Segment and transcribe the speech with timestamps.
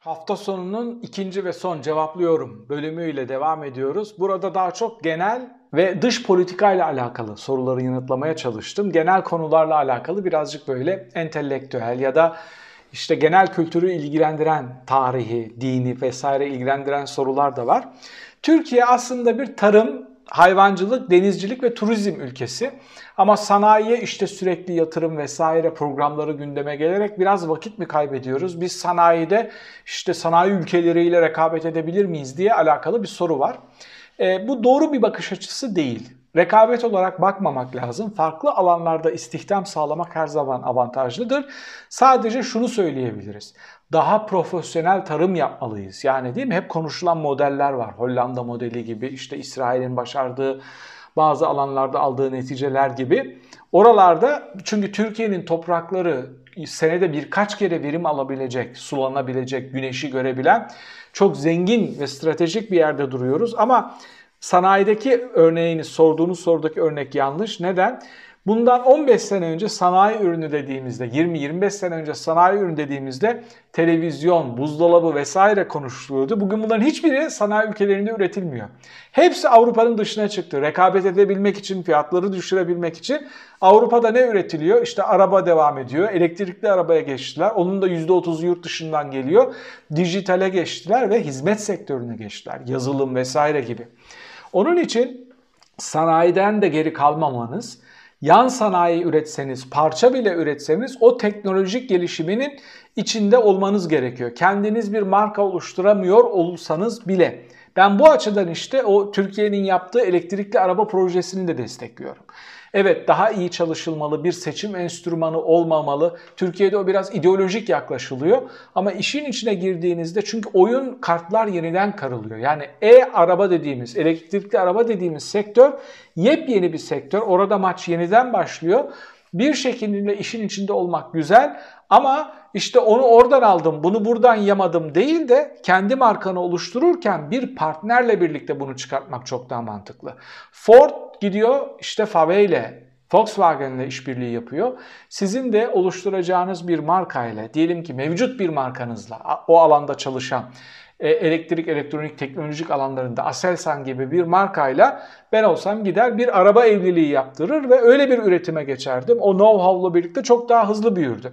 [0.00, 4.14] Hafta sonunun ikinci ve son cevaplıyorum bölümüyle devam ediyoruz.
[4.18, 8.92] Burada daha çok genel ve dış politika ile alakalı soruları yanıtlamaya çalıştım.
[8.92, 12.36] Genel konularla alakalı birazcık böyle entelektüel ya da
[12.92, 17.88] işte genel kültürü ilgilendiren tarihi, dini vesaire ilgilendiren sorular da var.
[18.42, 22.70] Türkiye aslında bir tarım, hayvancılık, denizcilik ve turizm ülkesi.
[23.16, 28.60] Ama sanayiye işte sürekli yatırım vesaire programları gündeme gelerek biraz vakit mi kaybediyoruz?
[28.60, 29.50] Biz sanayide
[29.86, 33.58] işte sanayi ülkeleriyle rekabet edebilir miyiz diye alakalı bir soru var.
[34.20, 36.19] E, bu doğru bir bakış açısı değil.
[36.36, 38.10] Rekabet olarak bakmamak lazım.
[38.10, 41.44] Farklı alanlarda istihdam sağlamak her zaman avantajlıdır.
[41.88, 43.54] Sadece şunu söyleyebiliriz.
[43.92, 46.04] Daha profesyonel tarım yapmalıyız.
[46.04, 46.54] Yani değil mi?
[46.54, 47.92] Hep konuşulan modeller var.
[47.98, 50.60] Hollanda modeli gibi, işte İsrail'in başardığı
[51.16, 53.38] bazı alanlarda aldığı neticeler gibi.
[53.72, 56.26] Oralarda çünkü Türkiye'nin toprakları
[56.66, 60.70] senede birkaç kere verim alabilecek, sulanabilecek, güneşi görebilen
[61.12, 63.54] çok zengin ve stratejik bir yerde duruyoruz.
[63.56, 63.94] Ama
[64.40, 67.60] sanayideki örneğini sorduğunuz sorudaki örnek yanlış.
[67.60, 68.00] Neden?
[68.46, 75.14] Bundan 15 sene önce sanayi ürünü dediğimizde, 20-25 sene önce sanayi ürünü dediğimizde televizyon, buzdolabı
[75.14, 76.40] vesaire konuşuluyordu.
[76.40, 78.68] Bugün bunların hiçbiri sanayi ülkelerinde üretilmiyor.
[79.12, 80.62] Hepsi Avrupa'nın dışına çıktı.
[80.62, 83.28] Rekabet edebilmek için, fiyatları düşürebilmek için
[83.60, 84.82] Avrupa'da ne üretiliyor?
[84.82, 86.10] İşte araba devam ediyor.
[86.12, 87.50] Elektrikli arabaya geçtiler.
[87.50, 89.54] Onun da %30'u yurt dışından geliyor.
[89.96, 92.60] Dijitale geçtiler ve hizmet sektörüne geçtiler.
[92.66, 93.88] Yazılım vesaire gibi.
[94.52, 95.32] Onun için
[95.78, 97.78] sanayiden de geri kalmamanız,
[98.22, 102.60] yan sanayi üretseniz, parça bile üretseniz o teknolojik gelişiminin
[102.96, 104.34] içinde olmanız gerekiyor.
[104.34, 107.42] Kendiniz bir marka oluşturamıyor olursanız bile.
[107.76, 112.22] Ben bu açıdan işte o Türkiye'nin yaptığı elektrikli araba projesini de destekliyorum.
[112.74, 116.18] Evet daha iyi çalışılmalı, bir seçim enstrümanı olmamalı.
[116.36, 118.42] Türkiye'de o biraz ideolojik yaklaşılıyor.
[118.74, 122.36] Ama işin içine girdiğinizde çünkü oyun kartlar yeniden karılıyor.
[122.36, 125.72] Yani e-araba dediğimiz, elektrikli araba dediğimiz sektör
[126.16, 127.20] yepyeni bir sektör.
[127.20, 128.84] Orada maç yeniden başlıyor.
[129.34, 135.28] Bir şekilde işin içinde olmak güzel ama işte onu oradan aldım, bunu buradan yamadım değil
[135.28, 140.14] de kendi markanı oluştururken bir partnerle birlikte bunu çıkartmak çok daha mantıklı.
[140.52, 142.82] Ford gidiyor işte Fave ile
[143.12, 144.78] Volkswagen ile işbirliği yapıyor.
[145.08, 150.44] Sizin de oluşturacağınız bir marka ile diyelim ki mevcut bir markanızla o alanda çalışan
[151.00, 157.08] e, elektrik, elektronik, teknolojik alanlarında Aselsan gibi bir markayla ben olsam gider bir araba evliliği
[157.08, 159.18] yaptırır ve öyle bir üretime geçerdim.
[159.20, 161.32] O know-how'la birlikte çok daha hızlı büyürdüm.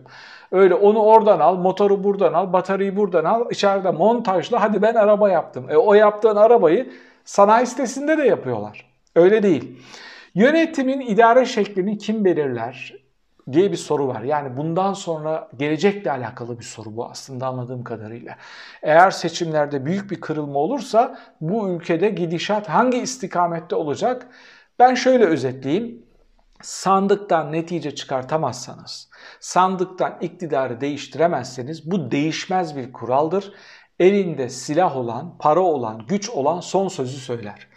[0.51, 5.29] Öyle onu oradan al, motoru buradan al, bataryayı buradan al, içeride montajla hadi ben araba
[5.29, 5.65] yaptım.
[5.69, 6.89] E, o yaptığın arabayı
[7.25, 8.86] sanayi sitesinde de yapıyorlar.
[9.17, 9.79] Öyle değil.
[10.35, 12.93] Yönetimin idare şeklini kim belirler
[13.51, 14.21] diye bir soru var.
[14.21, 18.35] Yani bundan sonra gelecekle alakalı bir soru bu aslında anladığım kadarıyla.
[18.81, 24.27] Eğer seçimlerde büyük bir kırılma olursa bu ülkede gidişat hangi istikamette olacak?
[24.79, 26.05] Ben şöyle özetleyeyim.
[26.61, 33.53] Sandıktan netice çıkartamazsanız, sandıktan iktidarı değiştiremezseniz bu değişmez bir kuraldır.
[33.99, 37.67] Elinde silah olan, para olan, güç olan son sözü söyler.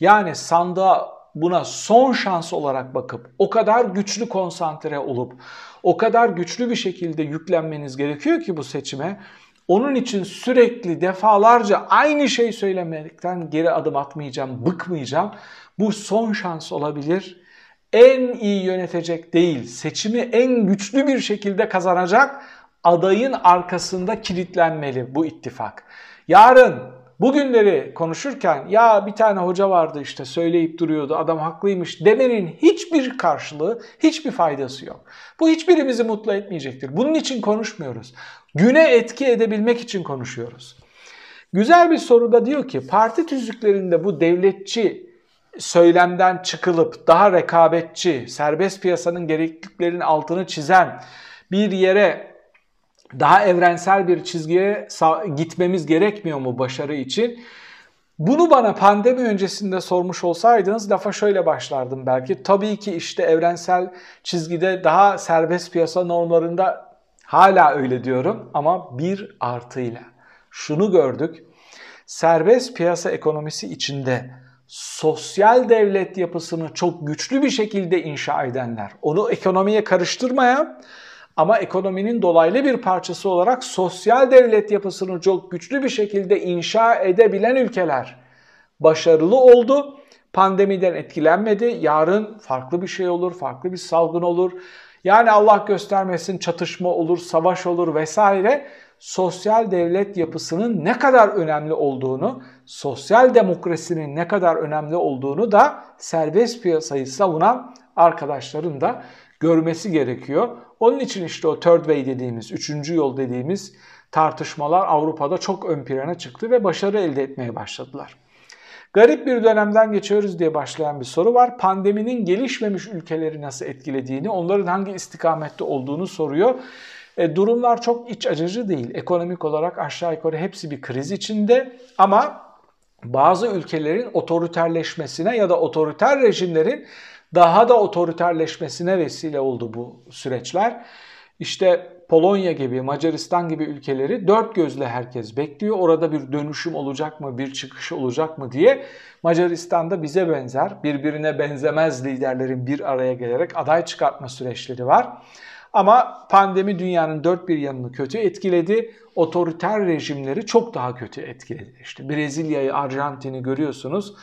[0.00, 5.32] Yani sandığa buna son şans olarak bakıp o kadar güçlü konsantre olup
[5.82, 9.20] o kadar güçlü bir şekilde yüklenmeniz gerekiyor ki bu seçime.
[9.68, 15.30] Onun için sürekli defalarca aynı şey söylemekten geri adım atmayacağım, bıkmayacağım.
[15.78, 17.40] Bu son şans olabilir.
[17.92, 22.42] En iyi yönetecek değil, seçimi en güçlü bir şekilde kazanacak
[22.84, 25.84] adayın arkasında kilitlenmeli bu ittifak.
[26.28, 33.18] Yarın Bugünleri konuşurken ya bir tane hoca vardı işte söyleyip duruyordu adam haklıymış demenin hiçbir
[33.18, 35.04] karşılığı, hiçbir faydası yok.
[35.40, 36.96] Bu hiçbirimizi mutlu etmeyecektir.
[36.96, 38.14] Bunun için konuşmuyoruz.
[38.54, 40.76] Güne etki edebilmek için konuşuyoruz.
[41.52, 45.10] Güzel bir soruda diyor ki parti tüzüklerinde bu devletçi
[45.58, 51.00] söylemden çıkılıp daha rekabetçi, serbest piyasanın gerekliliklerinin altını çizen
[51.50, 52.37] bir yere
[53.20, 54.88] daha evrensel bir çizgiye
[55.36, 57.44] gitmemiz gerekmiyor mu başarı için?
[58.18, 62.42] Bunu bana pandemi öncesinde sormuş olsaydınız lafa şöyle başlardım belki.
[62.42, 66.94] Tabii ki işte evrensel çizgide daha serbest piyasa normlarında
[67.24, 70.00] hala öyle diyorum ama bir artıyla.
[70.50, 71.44] Şunu gördük.
[72.06, 74.30] Serbest piyasa ekonomisi içinde
[74.66, 80.82] sosyal devlet yapısını çok güçlü bir şekilde inşa edenler, onu ekonomiye karıştırmayan
[81.38, 87.56] ama ekonominin dolaylı bir parçası olarak sosyal devlet yapısını çok güçlü bir şekilde inşa edebilen
[87.56, 88.16] ülkeler
[88.80, 90.00] başarılı oldu.
[90.32, 91.78] Pandemiden etkilenmedi.
[91.80, 94.52] Yarın farklı bir şey olur, farklı bir salgın olur.
[95.04, 98.66] Yani Allah göstermesin çatışma olur, savaş olur vesaire.
[98.98, 106.62] sosyal devlet yapısının ne kadar önemli olduğunu, sosyal demokrasinin ne kadar önemli olduğunu da serbest
[106.62, 109.02] piyasayı savunan arkadaşların da
[109.40, 110.48] görmesi gerekiyor.
[110.80, 113.72] Onun için işte o third way dediğimiz, üçüncü yol dediğimiz
[114.12, 118.16] tartışmalar Avrupa'da çok ön plana çıktı ve başarı elde etmeye başladılar.
[118.92, 121.58] Garip bir dönemden geçiyoruz diye başlayan bir soru var.
[121.58, 126.54] Pandeminin gelişmemiş ülkeleri nasıl etkilediğini, onların hangi istikamette olduğunu soruyor.
[127.16, 128.90] E, durumlar çok iç acıcı değil.
[128.94, 132.42] Ekonomik olarak aşağı yukarı hepsi bir kriz içinde ama
[133.04, 136.86] bazı ülkelerin otoriterleşmesine ya da otoriter rejimlerin
[137.34, 140.84] daha da otoriterleşmesine vesile oldu bu süreçler.
[141.38, 145.76] İşte Polonya gibi, Macaristan gibi ülkeleri dört gözle herkes bekliyor.
[145.78, 148.84] Orada bir dönüşüm olacak mı, bir çıkış olacak mı diye.
[149.22, 155.08] Macaristan'da bize benzer, birbirine benzemez liderlerin bir araya gelerek aday çıkartma süreçleri var.
[155.72, 158.94] Ama pandemi dünyanın dört bir yanını kötü etkiledi.
[159.14, 161.74] Otoriter rejimleri çok daha kötü etkiledi.
[161.82, 164.14] İşte Brezilya'yı, Arjantin'i görüyorsunuz.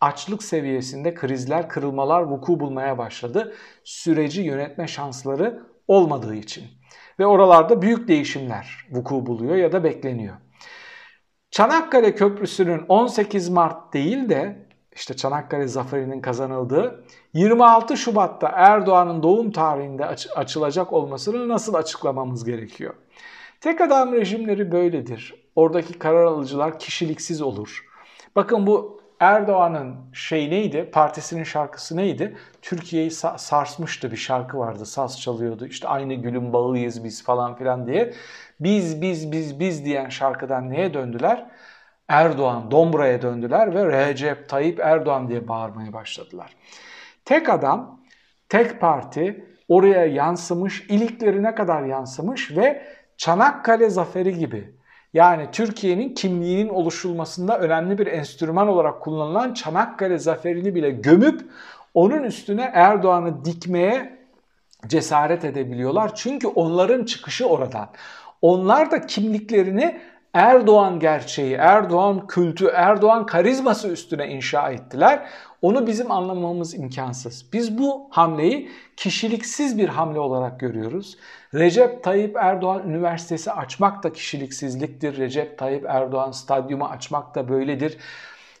[0.00, 3.54] Açlık seviyesinde krizler, kırılmalar vuku bulmaya başladı.
[3.84, 6.64] Süreci yönetme şansları olmadığı için.
[7.18, 10.36] Ve oralarda büyük değişimler vuku buluyor ya da bekleniyor.
[11.50, 17.04] Çanakkale Köprüsü'nün 18 Mart değil de işte Çanakkale Zaferi'nin kazanıldığı
[17.34, 22.94] 26 Şubat'ta Erdoğan'ın doğum tarihinde aç- açılacak olmasını nasıl açıklamamız gerekiyor?
[23.60, 25.34] Tek adam rejimleri böyledir.
[25.56, 27.84] Oradaki karar alıcılar kişiliksiz olur.
[28.36, 30.90] Bakın bu Erdoğan'ın şey neydi?
[30.92, 32.36] Partisinin şarkısı neydi?
[32.62, 34.86] Türkiye'yi sarsmıştı bir şarkı vardı.
[34.86, 35.66] Saz çalıyordu.
[35.66, 38.12] İşte aynı gülün bağıyız biz falan filan diye.
[38.60, 41.46] Biz biz biz biz diyen şarkıdan neye döndüler?
[42.08, 46.56] Erdoğan, Dombra'ya döndüler ve Recep Tayyip Erdoğan diye bağırmaya başladılar.
[47.24, 48.00] Tek adam,
[48.48, 52.82] tek parti oraya yansımış, iliklerine kadar yansımış ve
[53.16, 54.79] Çanakkale Zaferi gibi
[55.14, 61.40] yani Türkiye'nin kimliğinin oluşulmasında önemli bir enstrüman olarak kullanılan Çanakkale Zaferi'ni bile gömüp
[61.94, 64.18] onun üstüne Erdoğan'ı dikmeye
[64.86, 66.14] cesaret edebiliyorlar.
[66.14, 67.88] Çünkü onların çıkışı oradan.
[68.42, 70.00] Onlar da kimliklerini
[70.34, 75.26] Erdoğan gerçeği, Erdoğan kültü, Erdoğan karizması üstüne inşa ettiler.
[75.62, 77.46] Onu bizim anlamamız imkansız.
[77.52, 81.16] Biz bu hamleyi kişiliksiz bir hamle olarak görüyoruz.
[81.54, 85.18] Recep Tayyip Erdoğan Üniversitesi açmak da kişiliksizliktir.
[85.18, 87.98] Recep Tayyip Erdoğan Stadyumu açmak da böyledir.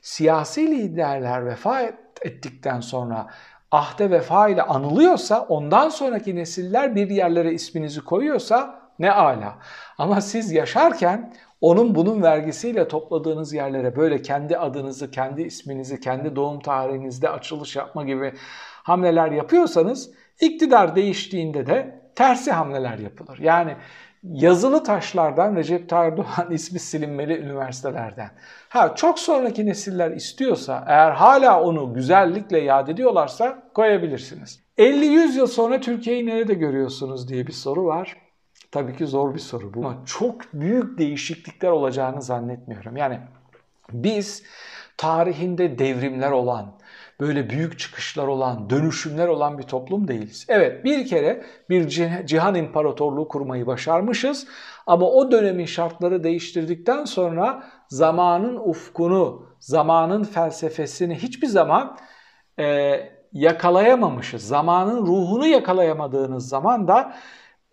[0.02, 3.26] Siyasi liderler vefat ettikten sonra
[3.70, 9.58] ahde vefa ile anılıyorsa ondan sonraki nesiller bir yerlere isminizi koyuyorsa ne ala.
[9.98, 16.60] Ama siz yaşarken onun bunun vergisiyle topladığınız yerlere böyle kendi adınızı, kendi isminizi, kendi doğum
[16.60, 18.32] tarihinizde açılış yapma gibi
[18.82, 20.10] hamleler yapıyorsanız
[20.40, 23.38] iktidar değiştiğinde de tersi hamleler yapılır.
[23.38, 23.76] Yani
[24.22, 28.30] yazılı taşlardan Recep Tayyip Erdoğan ismi silinmeli üniversitelerden.
[28.68, 34.60] Ha çok sonraki nesiller istiyorsa eğer hala onu güzellikle yad ediyorlarsa koyabilirsiniz.
[34.78, 38.16] 50-100 yıl sonra Türkiye'yi nerede görüyorsunuz diye bir soru var.
[38.72, 42.96] Tabii ki zor bir soru bu ama çok büyük değişiklikler olacağını zannetmiyorum.
[42.96, 43.20] Yani
[43.92, 44.42] biz
[44.96, 46.72] tarihinde devrimler olan,
[47.20, 50.46] böyle büyük çıkışlar olan, dönüşümler olan bir toplum değiliz.
[50.48, 51.88] Evet bir kere bir
[52.26, 54.46] cihan imparatorluğu kurmayı başarmışız
[54.86, 61.96] ama o dönemin şartları değiştirdikten sonra zamanın ufkunu, zamanın felsefesini hiçbir zaman
[62.58, 62.96] e,
[63.32, 64.46] yakalayamamışız.
[64.46, 67.14] Zamanın ruhunu yakalayamadığınız zaman da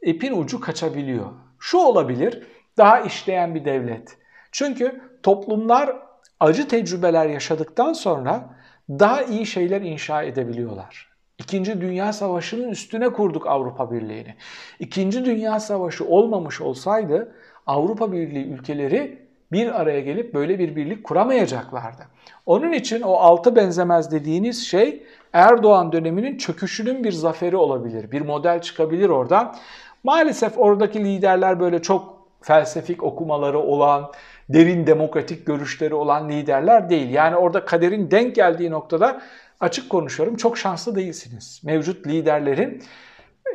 [0.02, 1.26] ipin ucu kaçabiliyor.
[1.60, 4.18] Şu olabilir, daha işleyen bir devlet.
[4.52, 5.96] Çünkü toplumlar
[6.40, 8.56] acı tecrübeler yaşadıktan sonra
[8.90, 11.08] daha iyi şeyler inşa edebiliyorlar.
[11.40, 14.36] İkinci Dünya Savaşı'nın üstüne kurduk Avrupa Birliği'ni.
[14.80, 17.36] İkinci Dünya Savaşı olmamış olsaydı
[17.68, 22.04] Avrupa Birliği ülkeleri bir araya gelip böyle bir birlik kuramayacaklardı.
[22.46, 28.12] Onun için o altı benzemez dediğiniz şey Erdoğan döneminin çöküşünün bir zaferi olabilir.
[28.12, 29.56] Bir model çıkabilir oradan.
[30.08, 34.12] Maalesef oradaki liderler böyle çok felsefik okumaları olan,
[34.50, 37.10] derin demokratik görüşleri olan liderler değil.
[37.10, 39.22] Yani orada kaderin denk geldiği noktada
[39.60, 41.62] açık konuşuyorum çok şanslı değilsiniz.
[41.64, 42.84] Mevcut liderlerin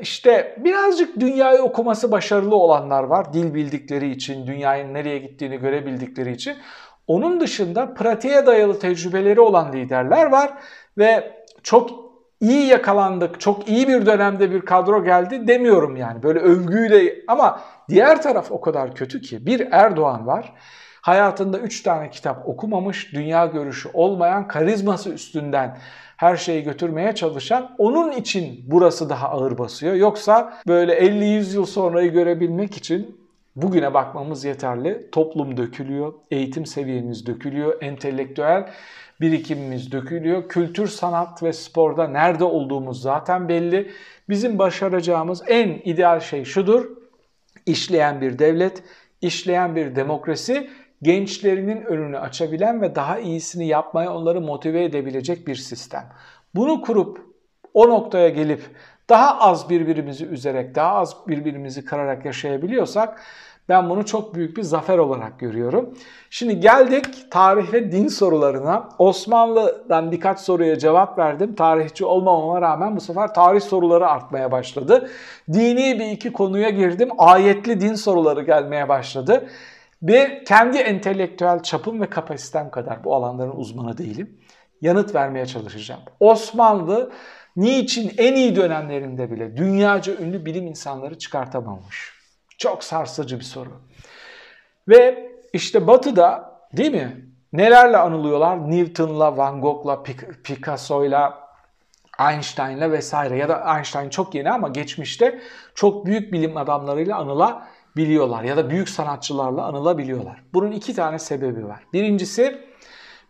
[0.01, 3.33] işte birazcık dünyayı okuması başarılı olanlar var.
[3.33, 6.57] Dil bildikleri için, dünyanın nereye gittiğini görebildikleri için.
[7.07, 10.53] Onun dışında pratiğe dayalı tecrübeleri olan liderler var
[10.99, 11.33] ve
[11.63, 12.12] çok
[12.43, 16.23] iyi yakalandık, çok iyi bir dönemde bir kadro geldi demiyorum yani.
[16.23, 20.53] Böyle övgüyle ama diğer taraf o kadar kötü ki bir Erdoğan var.
[21.03, 25.79] Hayatında 3 tane kitap okumamış, dünya görüşü olmayan, karizması üstünden
[26.17, 29.95] her şeyi götürmeye çalışan onun için burası daha ağır basıyor.
[29.95, 33.22] Yoksa böyle 50-100 yıl sonrayı görebilmek için
[33.57, 35.11] Bugüne bakmamız yeterli.
[35.13, 38.71] Toplum dökülüyor, eğitim seviyemiz dökülüyor, entelektüel
[39.21, 40.49] birikimimiz dökülüyor.
[40.49, 43.91] Kültür, sanat ve sporda nerede olduğumuz zaten belli.
[44.29, 46.85] Bizim başaracağımız en ideal şey şudur.
[47.67, 48.83] İşleyen bir devlet,
[49.21, 50.71] işleyen bir demokrasi,
[51.03, 56.09] gençlerinin önünü açabilen ve daha iyisini yapmaya onları motive edebilecek bir sistem.
[56.55, 57.33] Bunu kurup
[57.75, 58.63] o noktaya gelip
[59.09, 63.21] daha az birbirimizi üzerek, daha az birbirimizi kırarak yaşayabiliyorsak
[63.69, 65.95] ben bunu çok büyük bir zafer olarak görüyorum.
[66.31, 68.89] Şimdi geldik tarih ve din sorularına.
[68.99, 71.55] Osmanlı'dan birkaç soruya cevap verdim.
[71.55, 75.11] Tarihçi olmamama rağmen bu sefer tarih soruları artmaya başladı.
[75.53, 77.09] Dini bir iki konuya girdim.
[77.19, 79.49] Ayetli din soruları gelmeye başladı.
[80.03, 84.39] Bir kendi entelektüel çapım ve kapasitem kadar bu alanların uzmanı değilim.
[84.81, 86.01] Yanıt vermeye çalışacağım.
[86.21, 87.11] Osmanlı
[87.57, 92.13] niçin en iyi dönemlerinde bile dünyaca ünlü bilim insanları çıkartamamış?
[92.59, 93.71] Çok sarsıcı bir soru.
[94.89, 97.27] Ve işte Batı'da değil mi?
[97.53, 98.71] Nelerle anılıyorlar?
[98.71, 100.03] Newton'la, Van Gogh'la,
[100.45, 101.49] Picasso'yla,
[102.21, 105.41] Einstein'la vesaire ya da Einstein çok yeni ama geçmişte
[105.75, 110.43] çok büyük bilim adamlarıyla anılabiliyorlar ya da büyük sanatçılarla anılabiliyorlar.
[110.55, 111.81] Bunun iki tane sebebi var.
[111.93, 112.59] Birincisi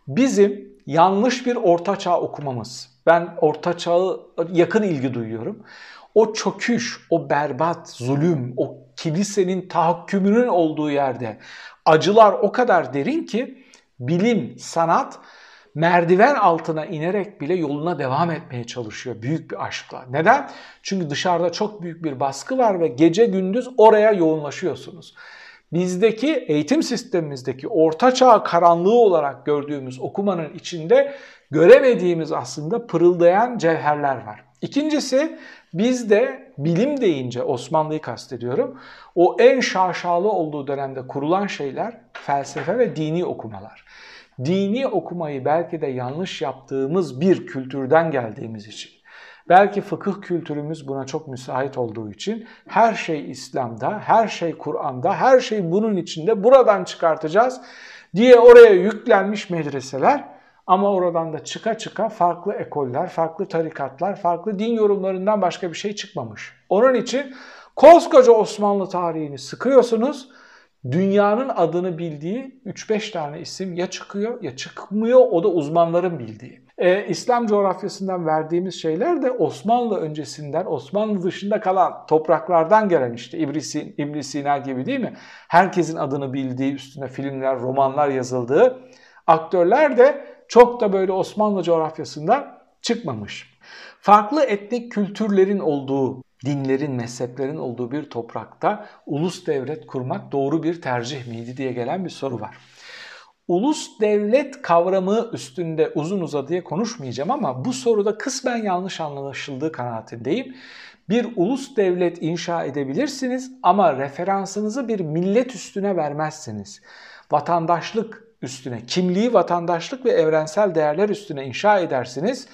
[0.07, 2.92] bizim yanlış bir orta çağ okumamız.
[3.05, 4.19] Ben orta çağı
[4.51, 5.63] yakın ilgi duyuyorum.
[6.15, 11.37] O çöküş, o berbat, zulüm, o kilisenin tahakkümünün olduğu yerde
[11.85, 13.63] acılar o kadar derin ki
[13.99, 15.19] bilim, sanat
[15.75, 20.05] merdiven altına inerek bile yoluna devam etmeye çalışıyor büyük bir aşkla.
[20.09, 20.49] Neden?
[20.83, 25.15] Çünkü dışarıda çok büyük bir baskı var ve gece gündüz oraya yoğunlaşıyorsunuz.
[25.73, 31.15] Bizdeki eğitim sistemimizdeki orta çağ karanlığı olarak gördüğümüz okumanın içinde
[31.53, 34.43] göremediğimiz aslında pırıldayan cevherler var.
[34.61, 35.39] İkincisi
[35.73, 38.79] bizde bilim deyince Osmanlı'yı kastediyorum.
[39.15, 43.85] O en şaşalı olduğu dönemde kurulan şeyler felsefe ve dini okumalar.
[44.45, 48.91] Dini okumayı belki de yanlış yaptığımız bir kültürden geldiğimiz için
[49.49, 55.39] Belki fıkıh kültürümüz buna çok müsait olduğu için her şey İslam'da, her şey Kur'an'da, her
[55.39, 57.61] şey bunun içinde buradan çıkartacağız
[58.15, 60.32] diye oraya yüklenmiş medreseler
[60.67, 65.95] ama oradan da çıka çıka farklı ekoller, farklı tarikatlar, farklı din yorumlarından başka bir şey
[65.95, 66.53] çıkmamış.
[66.69, 67.35] Onun için
[67.75, 70.29] koskoca Osmanlı tarihini sıkıyorsunuz.
[70.91, 76.63] Dünyanın adını bildiği 3-5 tane isim ya çıkıyor ya çıkmıyor o da uzmanların bildiği.
[76.77, 83.59] Ee, İslam coğrafyasından verdiğimiz şeyler de Osmanlı öncesinden, Osmanlı dışında kalan topraklardan gelen işte İbn,
[83.97, 85.13] İbn Sina gibi değil mi?
[85.47, 88.79] Herkesin adını bildiği, üstüne filmler, romanlar yazıldığı
[89.27, 93.53] aktörler de çok da böyle Osmanlı coğrafyasından çıkmamış.
[94.01, 101.27] Farklı etnik kültürlerin olduğu, dinlerin, mezheplerin olduğu bir toprakta ulus devlet kurmak doğru bir tercih
[101.27, 102.57] miydi diye gelen bir soru var.
[103.47, 110.55] Ulus devlet kavramı üstünde uzun uzadıya konuşmayacağım ama bu soruda kısmen yanlış anlaşıldığı kanaatindeyim.
[111.09, 116.81] Bir ulus devlet inşa edebilirsiniz ama referansınızı bir millet üstüne vermezsiniz.
[117.31, 122.47] Vatandaşlık üstüne, kimliği vatandaşlık ve evrensel değerler üstüne inşa edersiniz.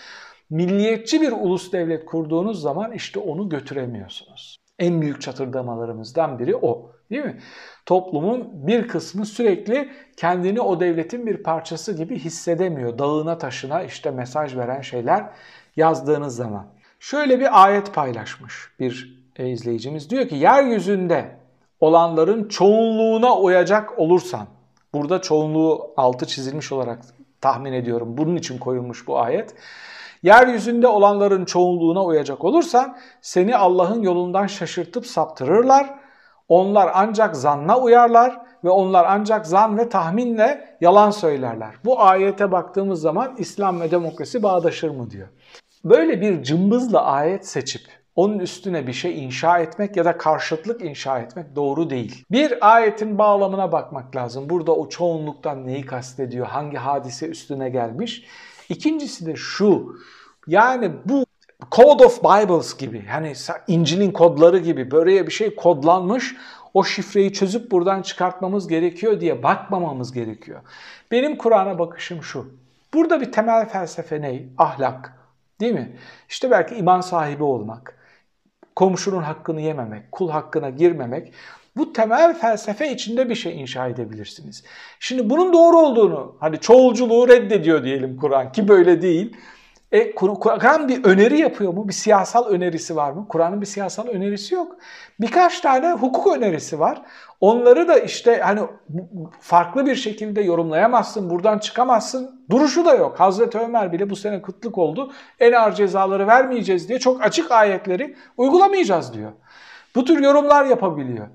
[0.49, 4.57] Milliyetçi bir ulus devlet kurduğunuz zaman işte onu götüremiyorsunuz.
[4.79, 6.91] En büyük çatırdamalarımızdan biri o.
[7.11, 7.39] Değil mi?
[7.85, 12.97] Toplumun bir kısmı sürekli kendini o devletin bir parçası gibi hissedemiyor.
[12.97, 15.25] Dağına taşına işte mesaj veren şeyler
[15.75, 16.67] yazdığınız zaman.
[16.99, 20.09] Şöyle bir ayet paylaşmış bir izleyicimiz.
[20.09, 21.31] Diyor ki yeryüzünde
[21.79, 24.47] olanların çoğunluğuna uyacak olursan
[24.93, 26.99] Burada çoğunluğu altı çizilmiş olarak
[27.41, 28.17] tahmin ediyorum.
[28.17, 29.55] Bunun için koyulmuş bu ayet.
[30.23, 35.99] Yeryüzünde olanların çoğunluğuna uyacak olursan seni Allah'ın yolundan şaşırtıp saptırırlar.
[36.49, 41.75] Onlar ancak zanna uyarlar ve onlar ancak zan ve tahminle yalan söylerler.
[41.85, 45.27] Bu ayete baktığımız zaman İslam ve demokrasi bağdaşır mı diyor.
[45.85, 51.19] Böyle bir cımbızla ayet seçip onun üstüne bir şey inşa etmek ya da karşıtlık inşa
[51.19, 52.25] etmek doğru değil.
[52.31, 54.49] Bir ayetin bağlamına bakmak lazım.
[54.49, 58.25] Burada o çoğunluktan neyi kastediyor, hangi hadise üstüne gelmiş.
[58.69, 59.95] İkincisi de şu,
[60.47, 61.25] yani bu
[61.71, 63.33] Code of Bibles gibi, hani
[63.67, 66.35] İncil'in kodları gibi böyle bir şey kodlanmış,
[66.73, 70.61] o şifreyi çözüp buradan çıkartmamız gerekiyor diye bakmamamız gerekiyor.
[71.11, 72.47] Benim Kur'an'a bakışım şu.
[72.93, 74.43] Burada bir temel felsefe ne?
[74.57, 75.13] Ahlak.
[75.59, 75.97] Değil mi?
[76.29, 77.98] İşte belki iman sahibi olmak
[78.79, 81.33] komşunun hakkını yememek, kul hakkına girmemek
[81.77, 84.63] bu temel felsefe içinde bir şey inşa edebilirsiniz.
[84.99, 89.37] Şimdi bunun doğru olduğunu, hani çoğulculuğu reddediyor diyelim Kur'an ki böyle değil.
[89.91, 91.87] E Kur'an bir öneri yapıyor mu?
[91.87, 93.25] Bir siyasal önerisi var mı?
[93.29, 94.77] Kur'an'ın bir siyasal önerisi yok.
[95.19, 97.01] Birkaç tane hukuk önerisi var.
[97.41, 98.61] Onları da işte hani
[99.41, 102.45] farklı bir şekilde yorumlayamazsın, buradan çıkamazsın.
[102.49, 103.19] Duruşu da yok.
[103.19, 105.11] Hazreti Ömer bile bu sene kıtlık oldu.
[105.39, 109.31] En ağır cezaları vermeyeceğiz diye çok açık ayetleri uygulamayacağız diyor.
[109.95, 111.27] Bu tür yorumlar yapabiliyor.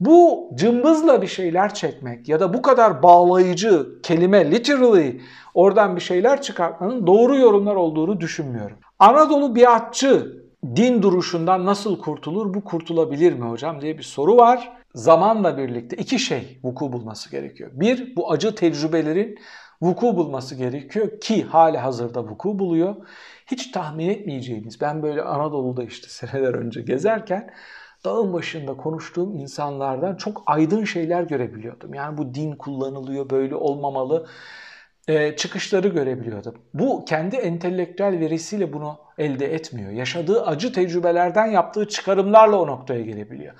[0.00, 5.20] Bu cımbızla bir şeyler çekmek ya da bu kadar bağlayıcı kelime literally
[5.54, 8.76] oradan bir şeyler çıkartmanın doğru yorumlar olduğunu düşünmüyorum.
[8.98, 10.40] Anadolu biatçı
[10.76, 14.72] din duruşundan nasıl kurtulur, bu kurtulabilir mi hocam diye bir soru var.
[14.94, 17.70] Zamanla birlikte iki şey vuku bulması gerekiyor.
[17.74, 19.38] Bir, bu acı tecrübelerin
[19.82, 22.94] vuku bulması gerekiyor ki hali hazırda vuku buluyor.
[23.46, 27.50] Hiç tahmin etmeyeceğiniz, ben böyle Anadolu'da işte seneler önce gezerken
[28.04, 31.94] dağın başında konuştuğum insanlardan çok aydın şeyler görebiliyordum.
[31.94, 34.26] Yani bu din kullanılıyor, böyle olmamalı
[35.08, 36.54] e, çıkışları görebiliyordum.
[36.74, 39.90] Bu kendi entelektüel verisiyle bunu elde etmiyor.
[39.90, 43.54] Yaşadığı acı tecrübelerden yaptığı çıkarımlarla o noktaya gelebiliyor.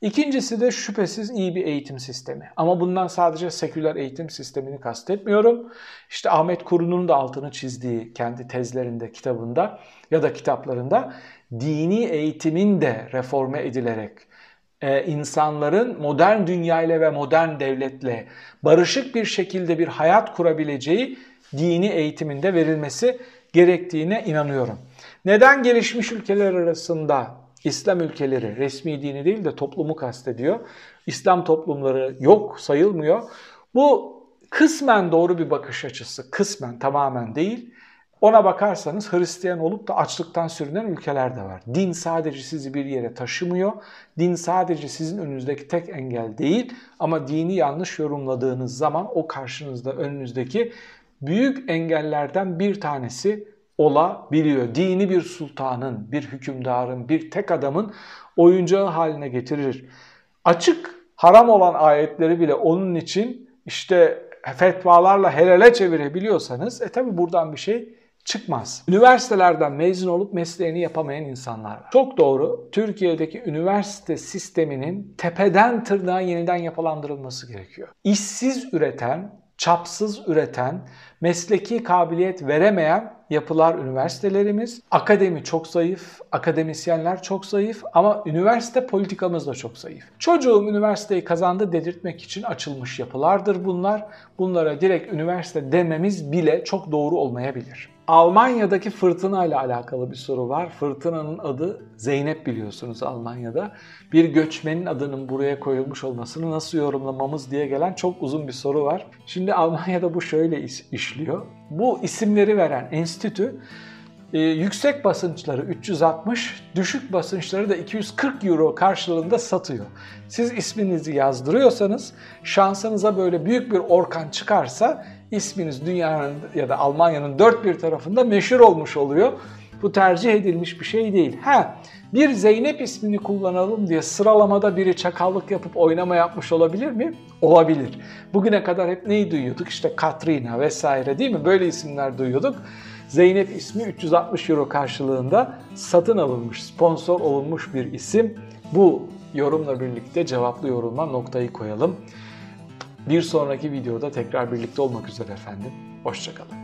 [0.00, 2.50] İkincisi de şüphesiz iyi bir eğitim sistemi.
[2.56, 5.72] Ama bundan sadece seküler eğitim sistemini kastetmiyorum.
[6.10, 9.78] İşte Ahmet Kuru'nun da altını çizdiği kendi tezlerinde, kitabında
[10.10, 11.14] ya da kitaplarında
[11.60, 14.12] dini eğitimin de reforme edilerek
[14.82, 18.26] e, insanların modern dünyayla ve modern devletle
[18.62, 21.18] barışık bir şekilde bir hayat kurabileceği
[21.52, 23.18] dini eğitiminde verilmesi
[23.52, 24.78] gerektiğine inanıyorum.
[25.24, 30.60] Neden gelişmiş ülkeler arasında İslam ülkeleri resmi dini değil de toplumu kastediyor.
[31.06, 33.22] İslam toplumları yok sayılmıyor.
[33.74, 36.30] Bu kısmen doğru bir bakış açısı.
[36.30, 37.74] Kısmen tamamen değil.
[38.20, 41.62] Ona bakarsanız Hristiyan olup da açlıktan sürünen ülkeler de var.
[41.74, 43.72] Din sadece sizi bir yere taşımıyor.
[44.18, 46.74] Din sadece sizin önünüzdeki tek engel değil.
[46.98, 50.72] Ama dini yanlış yorumladığınız zaman o karşınızda önünüzdeki
[51.22, 53.48] büyük engellerden bir tanesi
[53.78, 54.74] olabiliyor.
[54.74, 57.92] Dini bir sultanın, bir hükümdarın, bir tek adamın
[58.36, 59.84] oyuncağı haline getirir.
[60.44, 64.22] Açık haram olan ayetleri bile onun için işte
[64.56, 67.99] fetvalarla helale çevirebiliyorsanız e tabi buradan bir şey
[68.30, 68.84] çıkmaz.
[68.88, 71.90] Üniversitelerden mezun olup mesleğini yapamayan insanlar var.
[71.92, 72.68] Çok doğru.
[72.72, 77.88] Türkiye'deki üniversite sisteminin tepeden tırnağa yeniden yapılandırılması gerekiyor.
[78.04, 80.88] İşsiz üreten, çapsız üreten,
[81.20, 84.82] mesleki kabiliyet veremeyen yapılar üniversitelerimiz.
[84.90, 90.04] Akademi çok zayıf, akademisyenler çok zayıf ama üniversite politikamız da çok zayıf.
[90.18, 94.06] Çocuğum üniversiteyi kazandı dedirtmek için açılmış yapılardır bunlar.
[94.38, 97.88] Bunlara direkt üniversite dememiz bile çok doğru olmayabilir.
[98.10, 100.70] Almanya'daki fırtına ile alakalı bir soru var.
[100.70, 103.72] Fırtınanın adı Zeynep biliyorsunuz Almanya'da.
[104.12, 109.06] Bir göçmenin adının buraya koyulmuş olmasını nasıl yorumlamamız diye gelen çok uzun bir soru var.
[109.26, 110.60] Şimdi Almanya'da bu şöyle
[111.10, 111.46] işliyor.
[111.70, 113.54] Bu isimleri veren enstitü
[114.32, 119.86] e, yüksek basınçları 360, düşük basınçları da 240 euro karşılığında satıyor.
[120.28, 122.12] Siz isminizi yazdırıyorsanız
[122.44, 128.60] şansınıza böyle büyük bir orkan çıkarsa isminiz dünyanın ya da Almanya'nın dört bir tarafında meşhur
[128.60, 129.32] olmuş oluyor.
[129.82, 131.36] Bu tercih edilmiş bir şey değil.
[131.42, 131.76] Ha,
[132.14, 137.14] bir Zeynep ismini kullanalım diye sıralamada biri çakallık yapıp oynama yapmış olabilir mi?
[137.42, 138.00] Olabilir.
[138.34, 139.68] Bugüne kadar hep neyi duyuyorduk?
[139.68, 141.44] İşte Katrina vesaire değil mi?
[141.44, 142.56] Böyle isimler duyuyorduk.
[143.08, 148.34] Zeynep ismi 360 euro karşılığında satın alınmış, sponsor olunmuş bir isim.
[148.72, 149.02] Bu
[149.34, 151.96] yorumla birlikte cevaplı yoruma noktayı koyalım.
[153.08, 155.72] Bir sonraki videoda tekrar birlikte olmak üzere efendim.
[156.04, 156.59] Hoşçakalın.